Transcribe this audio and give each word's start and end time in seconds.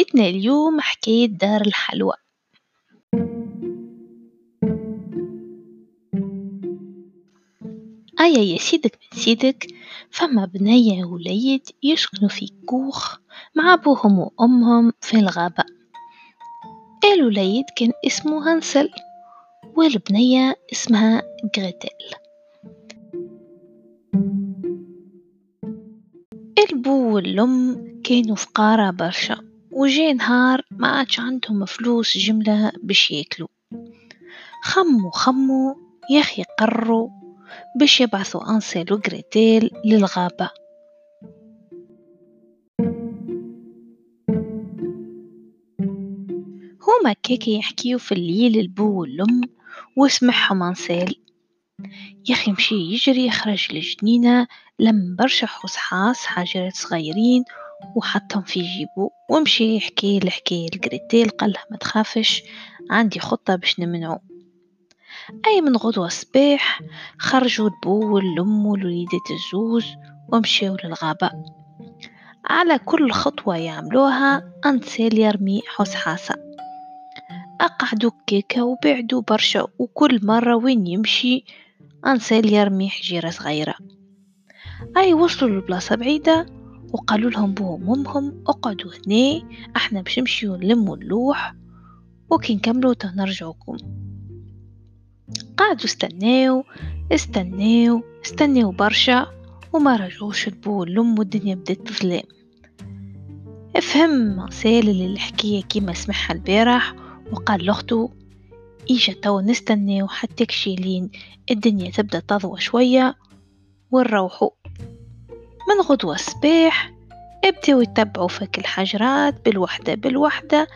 حكايتنا 0.00 0.26
اليوم 0.28 0.80
حكاية 0.80 1.26
دار 1.26 1.60
الحلوى. 1.60 2.14
آية 8.20 8.52
يا 8.52 8.58
سيدك 8.58 8.98
من 9.12 9.18
سيدك 9.20 9.66
فما 10.10 10.44
بنية 10.44 11.04
ووليد 11.04 11.62
يسكنوا 11.82 12.28
في 12.28 12.52
كوخ 12.66 13.16
مع 13.54 13.74
أبوهم 13.74 14.18
وأمهم 14.18 14.92
في 15.00 15.16
الغابة. 15.16 15.64
الوليد 17.14 17.64
كان 17.76 17.92
اسمه 18.06 18.54
هنسل 18.54 18.90
والبنية 19.76 20.56
اسمها 20.72 21.22
جريتل 21.56 21.88
البو 26.58 27.14
والأم 27.14 27.76
كانوا 28.04 28.36
فقارة 28.36 28.90
برشا. 28.90 29.49
وجاء 29.80 30.12
نهار 30.14 30.62
ما 30.70 30.88
عادش 30.88 31.20
عندهم 31.20 31.64
فلوس 31.64 32.18
جملة 32.18 32.72
باش 32.82 33.10
ياكلوا. 33.10 33.48
خموا 34.62 35.10
خموا 35.10 35.74
ياخي 36.10 36.44
قرروا 36.58 37.08
باش 37.76 38.00
يبعثوا 38.00 38.50
أنسيل 38.50 38.92
وجريتيل 38.92 39.70
للغابة. 39.84 40.50
هما 46.88 47.12
كيكي 47.22 47.58
يحكيو 47.58 47.98
في 47.98 48.12
الليل 48.12 48.58
البو 48.58 49.00
والأم 49.00 49.40
وسمعهم 49.96 50.62
أنسيل. 50.62 51.20
ياخي 52.28 52.52
مشي 52.52 52.74
يجري 52.74 53.26
يخرج 53.26 53.72
للجنينة 53.72 54.46
لم 54.78 55.16
برشا 55.18 55.46
حصحاص 55.46 56.26
حجرات 56.26 56.76
صغيرين 56.76 57.44
وحطهم 57.96 58.42
في 58.42 58.60
جيبو 58.60 59.10
ومشي 59.30 59.76
يحكي 59.76 60.18
الحكاية 60.18 60.66
لجريتيل 60.74 61.28
قالها 61.28 61.64
ما 61.70 61.76
تخافش 61.76 62.42
عندي 62.90 63.20
خطة 63.20 63.56
باش 63.56 63.80
نمنعو. 63.80 64.18
أي 65.46 65.60
من 65.60 65.76
غدوة 65.76 66.06
الصباح 66.06 66.80
خرجوا 67.18 67.68
البو 67.68 68.14
والأم 68.14 68.66
والوليدات 68.66 69.30
الزوز 69.30 69.86
ومشيو 70.28 70.76
للغابة. 70.84 71.30
على 72.44 72.78
كل 72.78 73.12
خطوة 73.12 73.56
يعملوها 73.56 74.52
أنسيل 74.66 75.18
يرمي 75.18 75.62
حصحاصة 75.66 76.34
أقعدوا 77.60 78.10
كيكة 78.26 78.64
وبعدوا 78.64 79.22
برشا 79.28 79.66
وكل 79.78 80.20
مرة 80.22 80.56
وين 80.56 80.86
يمشي 80.86 81.44
أنسيل 82.06 82.52
يرمي 82.52 82.90
حجيرة 82.90 83.30
صغيرة. 83.30 83.74
أي 84.96 85.14
وصلوا 85.14 85.60
لبلاصة 85.60 85.96
بعيدة 85.96 86.59
وقالوا 86.92 87.30
لهم 87.30 87.54
بوهم 87.54 87.88
وامهم 87.88 88.44
اقعدوا 88.46 88.90
هنا 89.06 89.42
إحنا 89.76 90.02
باش 90.02 90.18
نمشيو 90.18 90.56
نلموا 90.56 90.96
اللوح 90.96 91.54
وكي 92.30 92.54
نكملوا 92.54 92.94
تنرجعوكم 92.94 93.76
قعدوا 95.56 95.84
استناو 95.84 96.64
استناو 97.12 98.02
استناو 98.24 98.70
برشا 98.70 99.26
وما 99.72 99.96
رجعوش 99.96 100.48
البو 100.48 100.80
والأم 100.80 101.18
والدنيا 101.18 101.54
بدات 101.54 101.88
تظلم. 101.88 102.22
فهم 103.82 104.50
سالل 104.50 105.12
الحكاية 105.12 105.62
كيما 105.62 105.92
سمعها 105.92 106.32
البارح 106.32 106.94
وقال 107.32 107.64
لأختو 107.64 108.08
إيجا 108.90 109.12
توا 109.12 109.42
نستناو 109.42 110.08
حتى 110.08 110.46
كشيلين 110.46 111.10
الدنيا 111.50 111.90
تبدأ 111.90 112.20
تضوى 112.20 112.60
شوية 112.60 113.14
ونروحو 113.90 114.50
من 115.70 115.80
غدوة 115.80 116.14
الصباح 116.14 116.92
ابداو 117.44 117.80
يتبعوا 117.80 118.28
فك 118.28 118.58
الحجرات 118.58 119.44
بالوحدة 119.44 119.94
بالوحدة 119.94 120.66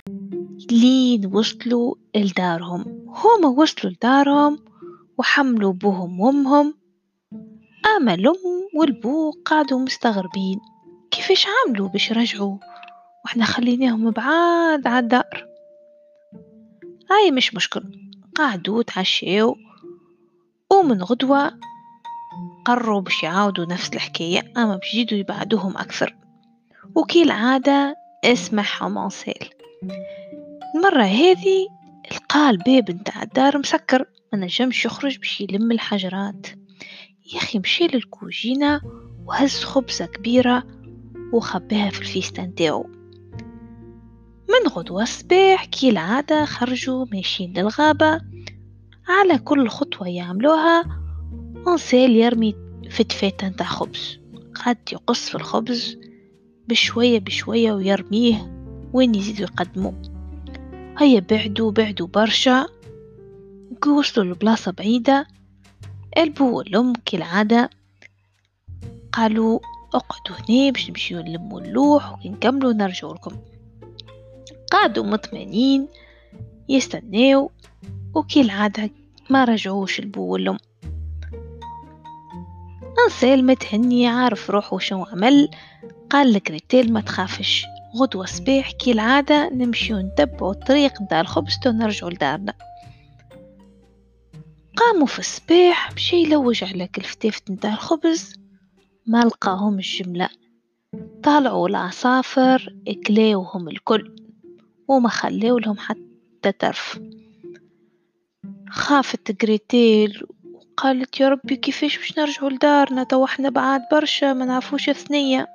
لين 0.71 1.27
وصلوا 1.35 1.95
لدارهم. 2.17 2.85
هما 3.09 3.49
وصلوا 3.49 3.93
لدارهم 3.93 4.59
وحملوا 5.19 5.73
بوهم 5.73 6.21
وامهم 6.21 6.75
أما 7.97 8.15
الأم 8.15 8.69
والبو 8.75 9.33
قعدوا 9.45 9.79
مستغربين. 9.79 10.61
كيفاش 11.11 11.47
عملوا 11.47 11.89
باش 11.89 12.13
رجعوا 12.13 12.59
وإحنا 13.25 13.45
خليناهم 13.45 14.11
بعاد 14.11 14.87
عالدار 14.87 15.47
هاي 17.11 17.31
مش 17.31 17.55
مشكل 17.55 17.83
قعدوا 18.35 18.83
تعشيو 18.83 19.57
ومن 20.73 21.03
غدوة 21.03 21.53
قرروا 22.65 23.01
باش 23.01 23.23
يعاودوا 23.23 23.65
نفس 23.65 23.93
الحكاية 23.95 24.53
أما 24.57 24.77
باش 24.77 24.95
يبعدوهم 24.95 25.77
أكثر. 25.77 26.17
وكي 26.95 27.23
العادة 27.23 27.97
اسمعهم 28.25 28.99
أنسيل 28.99 29.49
المرة 30.75 31.03
هذه 31.03 31.67
لقى 32.13 32.51
الباب 32.51 32.91
نتاع 32.91 33.23
الدار 33.23 33.59
مسكر 33.59 34.05
ما 34.33 34.39
نجمش 34.39 34.85
يخرج 34.85 35.19
باش 35.19 35.41
يلم 35.41 35.73
الحجرات. 35.73 36.47
يا 37.33 37.39
أخي 37.39 37.59
مشي 37.59 37.87
للكوجينة 37.87 38.81
وهز 39.27 39.65
خبزة 39.65 40.07
كبيرة 40.07 40.65
وخباها 41.33 41.91
في 41.91 42.01
الفيستان 42.01 42.45
نتاعو 42.45 42.87
من 44.49 44.69
غدوة 44.71 45.03
الصباح 45.03 45.65
كي 45.65 45.91
العادة 45.91 46.45
خرجوا 46.45 47.07
ماشيين 47.13 47.53
للغابة. 47.53 48.21
على 49.09 49.39
كل 49.39 49.69
خطوة 49.69 50.09
يعملوها 50.09 51.04
أنسيل 51.69 52.17
يرمي 52.17 52.55
فتفاتة 52.91 53.49
نتاع 53.49 53.67
خبز. 53.67 54.19
قعد 54.55 54.79
يقص 54.93 55.29
في 55.29 55.35
الخبز 55.35 55.99
بشوية 56.69 57.21
بشوية 57.21 57.73
ويرميه 57.73 58.51
وين 58.93 59.15
يزيدوا 59.15 59.47
يقدموا 59.47 59.93
هيا 60.99 61.21
بعدوا 61.21 61.71
بعدوا 61.71 62.07
برشا 62.07 62.67
وصلوا 63.87 64.35
لبلاصة 64.35 64.73
بعيدة. 64.73 65.27
البو 66.19 66.59
والأم 66.59 66.93
كالعادة. 67.05 67.71
قالوا 69.13 69.61
اقعدوا 69.95 70.37
هنا 70.49 70.71
باش 70.71 70.91
نمشيو 70.91 71.21
نلموا 71.21 71.61
اللوح 71.61 72.13
وكي 72.13 72.29
نكملوا 72.29 72.73
نرجعوا 72.73 73.15
لكم. 73.15 73.37
قعدوا 74.73 75.05
مطمئنين 75.05 75.89
يستناو 76.69 77.51
وكي 78.15 78.41
العادة 78.41 78.91
ما 79.31 79.45
رجعوش 79.45 79.99
البو 79.99 80.23
والأم 80.23 80.59
هانسيل 83.05 83.47
متهني 83.47 84.07
عارف 84.07 84.51
روحه 84.51 84.79
شو 84.79 85.05
عمل؟ 85.05 85.51
قال 86.11 86.33
لجريتيل 86.33 86.93
ما 86.93 87.01
تخافش. 87.01 87.67
غدوة 87.97 88.27
صباح 88.27 88.73
كي 88.73 88.93
العادة 88.93 89.49
نمشيو 89.49 89.99
نتبعو 89.99 90.51
الطريق 90.51 91.03
نتاع 91.03 91.21
الخبز 91.21 91.59
تو 91.63 91.71
نرجعو 91.71 92.09
لدارنا. 92.09 92.55
قاموا 94.77 95.07
في 95.07 95.19
الصباح 95.19 95.93
مشي 95.93 96.17
يلوج 96.17 96.65
على 96.65 96.89
الفتافت 96.99 97.51
نتاع 97.51 97.73
الخبز 97.73 98.35
ما 99.07 99.25
لقاهم 99.25 99.75
بالجملة. 99.75 100.29
طالعوا 101.23 101.69
العصافر 101.69 102.77
اكلاوهم 102.89 103.69
الكل 103.69 104.17
وما 104.89 105.09
خلاو 105.09 105.59
لهم 105.59 105.79
حتى 105.79 106.53
ترف. 106.59 107.01
خافت 108.71 109.33
جريتيل 109.43 110.23
وقالت 110.75 111.21
يا 111.21 111.29
ربي 111.29 111.57
كيفاش 111.57 111.99
باش 111.99 112.19
نرجعوا 112.19 112.51
لدارنا؟ 112.51 113.05
تو 113.05 113.25
إحنا 113.25 113.49
بعاد 113.49 113.83
برشا 113.93 114.33
ما 114.33 114.45
نعرفوش 114.45 114.91
ثنية 114.91 115.47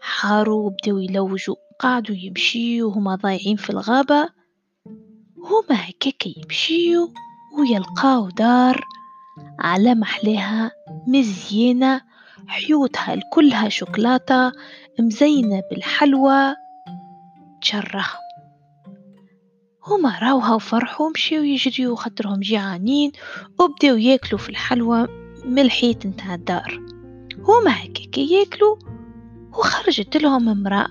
حاروا 0.00 0.66
وبداو 0.66 0.98
يلوجوا 0.98 1.56
قعدوا 1.80 2.16
يمشيوا 2.16 2.90
وهما 2.90 3.14
ضايعين 3.14 3.56
في 3.56 3.70
الغابة. 3.70 4.28
هما 5.38 5.88
هكاك 5.88 6.26
يمشيوا 6.26 7.08
ويلقاو 7.58 8.28
دار 8.28 8.84
على 9.58 9.94
محلاها 9.94 10.70
مزيانة 11.06 12.00
حيوتها 12.46 13.14
الكلها 13.14 13.68
شوكولاتة 13.68 14.52
مزينة 15.00 15.62
بالحلوى. 15.70 16.54
تشره 17.60 18.06
هما 19.86 20.18
راوها 20.18 20.54
وفرحوا 20.54 21.10
مشيو 21.10 21.42
يجريو 21.42 21.94
خاطرهم 21.94 22.40
جيعانين 22.40 23.12
وبداو 23.60 23.96
ياكلوا 23.96 24.38
في 24.38 24.48
الحلوى 24.48 25.06
من 25.44 25.58
الحيط 25.58 26.06
نتاع 26.06 26.34
الدار. 26.34 26.80
هما 27.38 27.70
هكاك 27.70 28.18
ياكلوا 28.18 28.76
وخرجت 29.52 30.16
لهم 30.16 30.48
امرأة. 30.48 30.88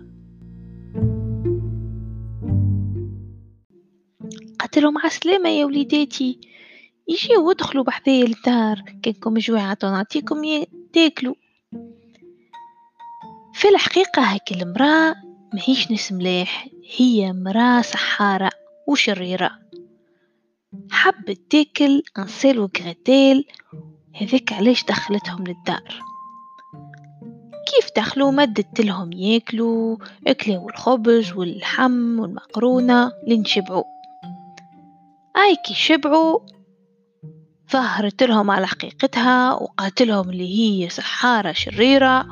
قالت 4.59 4.77
لهم 4.77 4.97
عسلامة 4.97 5.49
يا 5.49 5.65
وليداتي 5.65 6.39
يجيو 7.07 7.49
ودخلوا 7.49 7.83
بحذايا 7.83 8.23
الدار 8.23 8.81
كانكم 9.03 9.33
جوعة 9.37 9.77
نعطيكم 9.83 10.41
تاكلوا 10.93 11.35
في 13.53 13.69
الحقيقة 13.69 14.21
هاك 14.21 14.51
المرأة 14.51 15.15
ماهيش 15.53 15.91
ناس 15.91 16.11
ملاح 16.11 16.67
هي 16.97 17.33
مرأة 17.33 17.81
سحارة. 17.81 18.64
وشريرة. 18.87 19.51
حبت 20.91 21.41
تاكل 21.49 22.03
أنسيل 22.17 22.59
وغريتيل 22.59 23.47
هذاك 24.13 24.53
علاش 24.53 24.83
دخلتهم 24.83 25.43
للدار؟ 25.47 26.01
كيف 27.65 27.89
دخلوا؟ 27.97 28.31
مدت 28.31 28.81
لهم 28.81 29.13
ياكلوا 29.13 29.97
أكلوا 30.27 30.69
الخبز 30.69 31.33
واللحم 31.33 32.19
والمقرونة 32.19 33.11
لين 33.27 33.45
شبعوا. 33.45 33.83
أي 35.37 35.55
كي 35.65 35.73
شبعوا 35.73 36.39
ظهرت 37.71 38.23
لهم 38.23 38.51
على 38.51 38.67
حقيقتها 38.67 39.53
وقالت 39.53 40.01
لهم 40.01 40.29
اللي 40.29 40.59
هي 40.59 40.89
سحارة 40.89 41.51
شريرة 41.51 42.27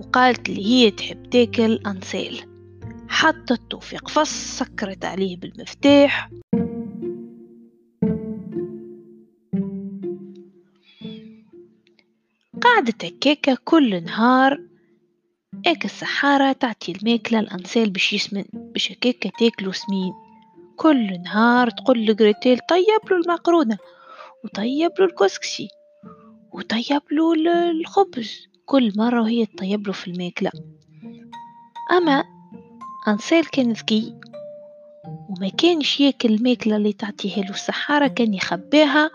وقالت 0.00 0.48
اللي 0.48 0.66
هي 0.66 0.90
تحب 0.90 1.30
تاكل 1.30 1.80
أنسيل. 1.86 2.53
حطته 3.14 3.78
في 3.78 3.96
قفص 3.96 4.58
سكرت 4.58 5.04
عليه 5.04 5.36
بالمفتاح. 5.36 6.30
قعدت 12.62 13.04
هكاكا 13.04 13.54
كل 13.54 14.04
نهار 14.04 14.60
هيك 15.66 15.84
السحارة 15.84 16.52
تعطي 16.52 16.92
الماكلة 16.92 17.38
الأنسال 17.38 17.90
باش 17.90 18.12
يسمن 18.12 18.44
باش 18.52 18.92
هكاكا 18.92 19.30
تاكلو 19.38 19.72
سمين. 19.72 20.12
كل 20.76 21.22
نهار 21.22 21.70
تقول 21.70 22.06
لجريتيل 22.06 22.58
طيب 22.68 23.10
له 23.10 23.16
المقرونة 23.16 23.78
وطيب 24.44 24.90
له 24.98 25.06
الكسكسي 25.06 25.68
وطيب 26.52 27.02
له 27.12 27.70
الخبز. 27.70 28.48
كل 28.66 28.92
مرة 28.96 29.22
وهي 29.22 29.46
تطيب 29.46 29.86
له 29.86 29.92
في 29.92 30.08
الماكلة. 30.08 30.50
أما 31.90 32.33
أنسيل 33.08 33.44
كان 33.44 33.72
ذكي 33.72 34.14
وما 35.04 35.48
كانش 35.48 36.00
ياكل 36.00 36.34
الماكلة 36.34 36.76
اللي 36.76 36.92
تعطيها 36.92 37.42
له 37.44 37.50
السحارة 37.50 38.06
كان 38.06 38.34
يخباها 38.34 39.10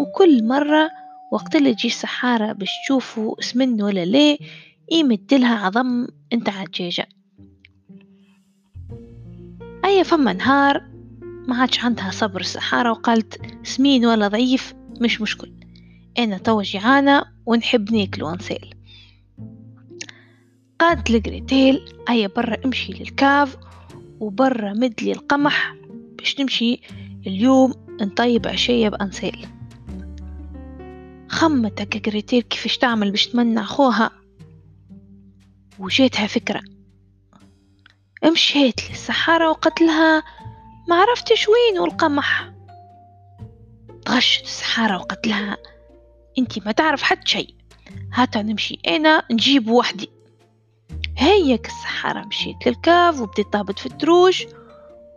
وكل 0.00 0.46
مرة 0.48 0.90
وقت 1.32 1.56
اللي 1.56 1.74
تجي 1.74 1.88
السحارة 1.88 2.52
باش 2.52 2.68
تشوفوا 2.84 3.40
سمن 3.40 3.82
ولا 3.82 4.04
لا 4.04 4.38
يمدلها 4.92 5.66
عظم 5.66 6.06
انت 6.32 6.50
دجاجة 6.50 7.08
أي 9.84 10.04
فما 10.04 10.32
نهار 10.32 10.90
ما 11.48 11.56
عادش 11.56 11.84
عندها 11.84 12.10
صبر 12.10 12.40
السحارة 12.40 12.90
وقالت 12.90 13.40
سمين 13.62 14.06
ولا 14.06 14.28
ضعيف 14.28 14.74
مش 15.00 15.20
مشكل 15.20 15.52
أنا 16.18 16.38
توا 16.38 16.62
جيعانة 16.62 17.24
ونحب 17.46 17.92
ناكل 17.92 18.22
ونسال 18.22 18.70
قالت 20.80 21.10
لجريتيل 21.10 21.94
أيا 22.08 22.26
برا 22.26 22.56
امشي 22.64 22.92
للكاف 22.92 23.56
وبرا 24.20 24.72
مدلي 24.72 25.12
القمح 25.12 25.74
باش 26.18 26.40
نمشي 26.40 26.80
اليوم 27.26 27.74
نطيب 28.00 28.46
عشية 28.46 28.88
بأنسال 28.88 29.46
خمت 31.28 31.96
جريتيل 31.96 32.42
كيفاش 32.42 32.78
تعمل 32.78 33.10
باش 33.10 33.26
تمنع 33.26 33.62
خوها؟ 33.62 34.10
وجاتها 35.78 36.26
فكرة. 36.26 36.62
مشيت 38.32 38.90
للسحارة 38.90 39.50
وقالت 39.50 39.80
لها 39.80 40.22
ما 40.88 40.96
عرفتش 40.96 41.48
وين 41.48 41.84
القمح 41.84 42.52
تغشت 44.04 44.44
السحارة 44.44 44.96
وقالت 44.96 45.26
لها 45.26 45.56
انتي 46.38 46.60
ما 46.66 46.72
تعرف 46.72 47.02
حد 47.02 47.28
شي 47.28 47.54
هاتا 48.12 48.42
نمشي 48.42 48.78
أنا 48.88 49.22
نجيب 49.30 49.68
وحدي. 49.68 50.19
هيك 51.20 51.66
السحارة 51.66 52.24
مشيت 52.24 52.66
للكاف 52.66 53.20
وبديت 53.20 53.52
تهبط 53.52 53.78
في 53.78 53.86
الدروج 53.86 54.44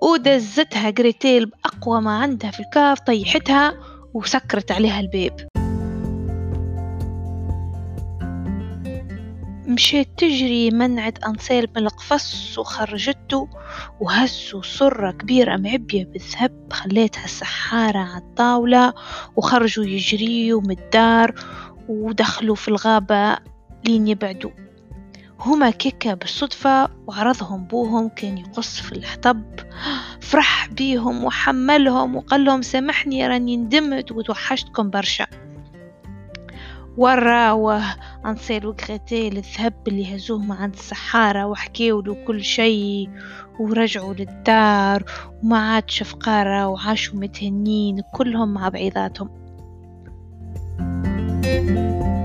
ودزتها 0.01 0.89
جريتيل 0.89 1.45
بأقوى 1.45 2.01
ما 2.01 2.17
عندها 2.17 2.51
في 2.51 2.59
الكاف 2.59 2.99
طيحتها 2.99 3.73
وسكرت 4.13 4.71
عليها 4.71 4.99
الباب 4.99 5.47
مشيت 9.67 10.09
تجري 10.17 10.71
منعت 10.71 11.23
أنسيل 11.23 11.67
من 11.75 11.83
القفص 11.83 12.57
وخرجته 12.59 13.49
وهزوا 14.01 14.61
سرة 14.61 15.11
كبيرة 15.11 15.57
معبية 15.57 16.05
بالذهب 16.05 16.73
خليتها 16.73 17.25
السحارة 17.25 17.99
على 17.99 18.17
الطاولة 18.17 18.93
وخرجوا 19.35 19.85
يجريوا 19.85 20.61
من 20.61 20.79
الدار 20.79 21.35
ودخلوا 21.89 22.55
في 22.55 22.67
الغابة 22.67 23.37
لين 23.85 24.07
يبعدوا. 24.07 24.51
هما 25.45 25.69
كيكا 25.69 26.13
بالصدفة 26.13 26.89
وعرضهم 27.07 27.63
بوهم 27.63 28.09
كان 28.09 28.37
يقص 28.37 28.81
في 28.81 28.91
الحطب. 28.91 29.43
فرح 30.21 30.67
بيهم 30.67 31.23
وحملهم 31.23 32.15
وقال 32.15 32.45
لهم 32.45 32.61
سامحني 32.61 33.27
راني 33.27 33.57
ندمت 33.57 34.11
وتوحشتكم 34.11 34.89
برشا. 34.89 35.27
وراوه 36.97 37.83
أنصير 38.25 38.67
وغريتيل 38.67 39.37
الذهب 39.37 39.73
اللي 39.87 40.15
هزوهم 40.15 40.51
عند 40.51 40.73
السحارة 40.73 41.45
وحكيوا 41.45 42.01
له 42.01 42.13
كل 42.27 42.43
شي 42.43 43.09
ورجعوا 43.59 44.13
للدار 44.13 45.03
وما 45.43 45.57
عادش 45.57 46.03
فقارة 46.03 46.67
وعاشوا 46.67 47.19
متهنين 47.19 48.01
كلهم 48.13 48.53
مع 48.53 48.69
بعيضاتهم. 48.69 49.29
thank 51.43 51.69
you 51.69 52.22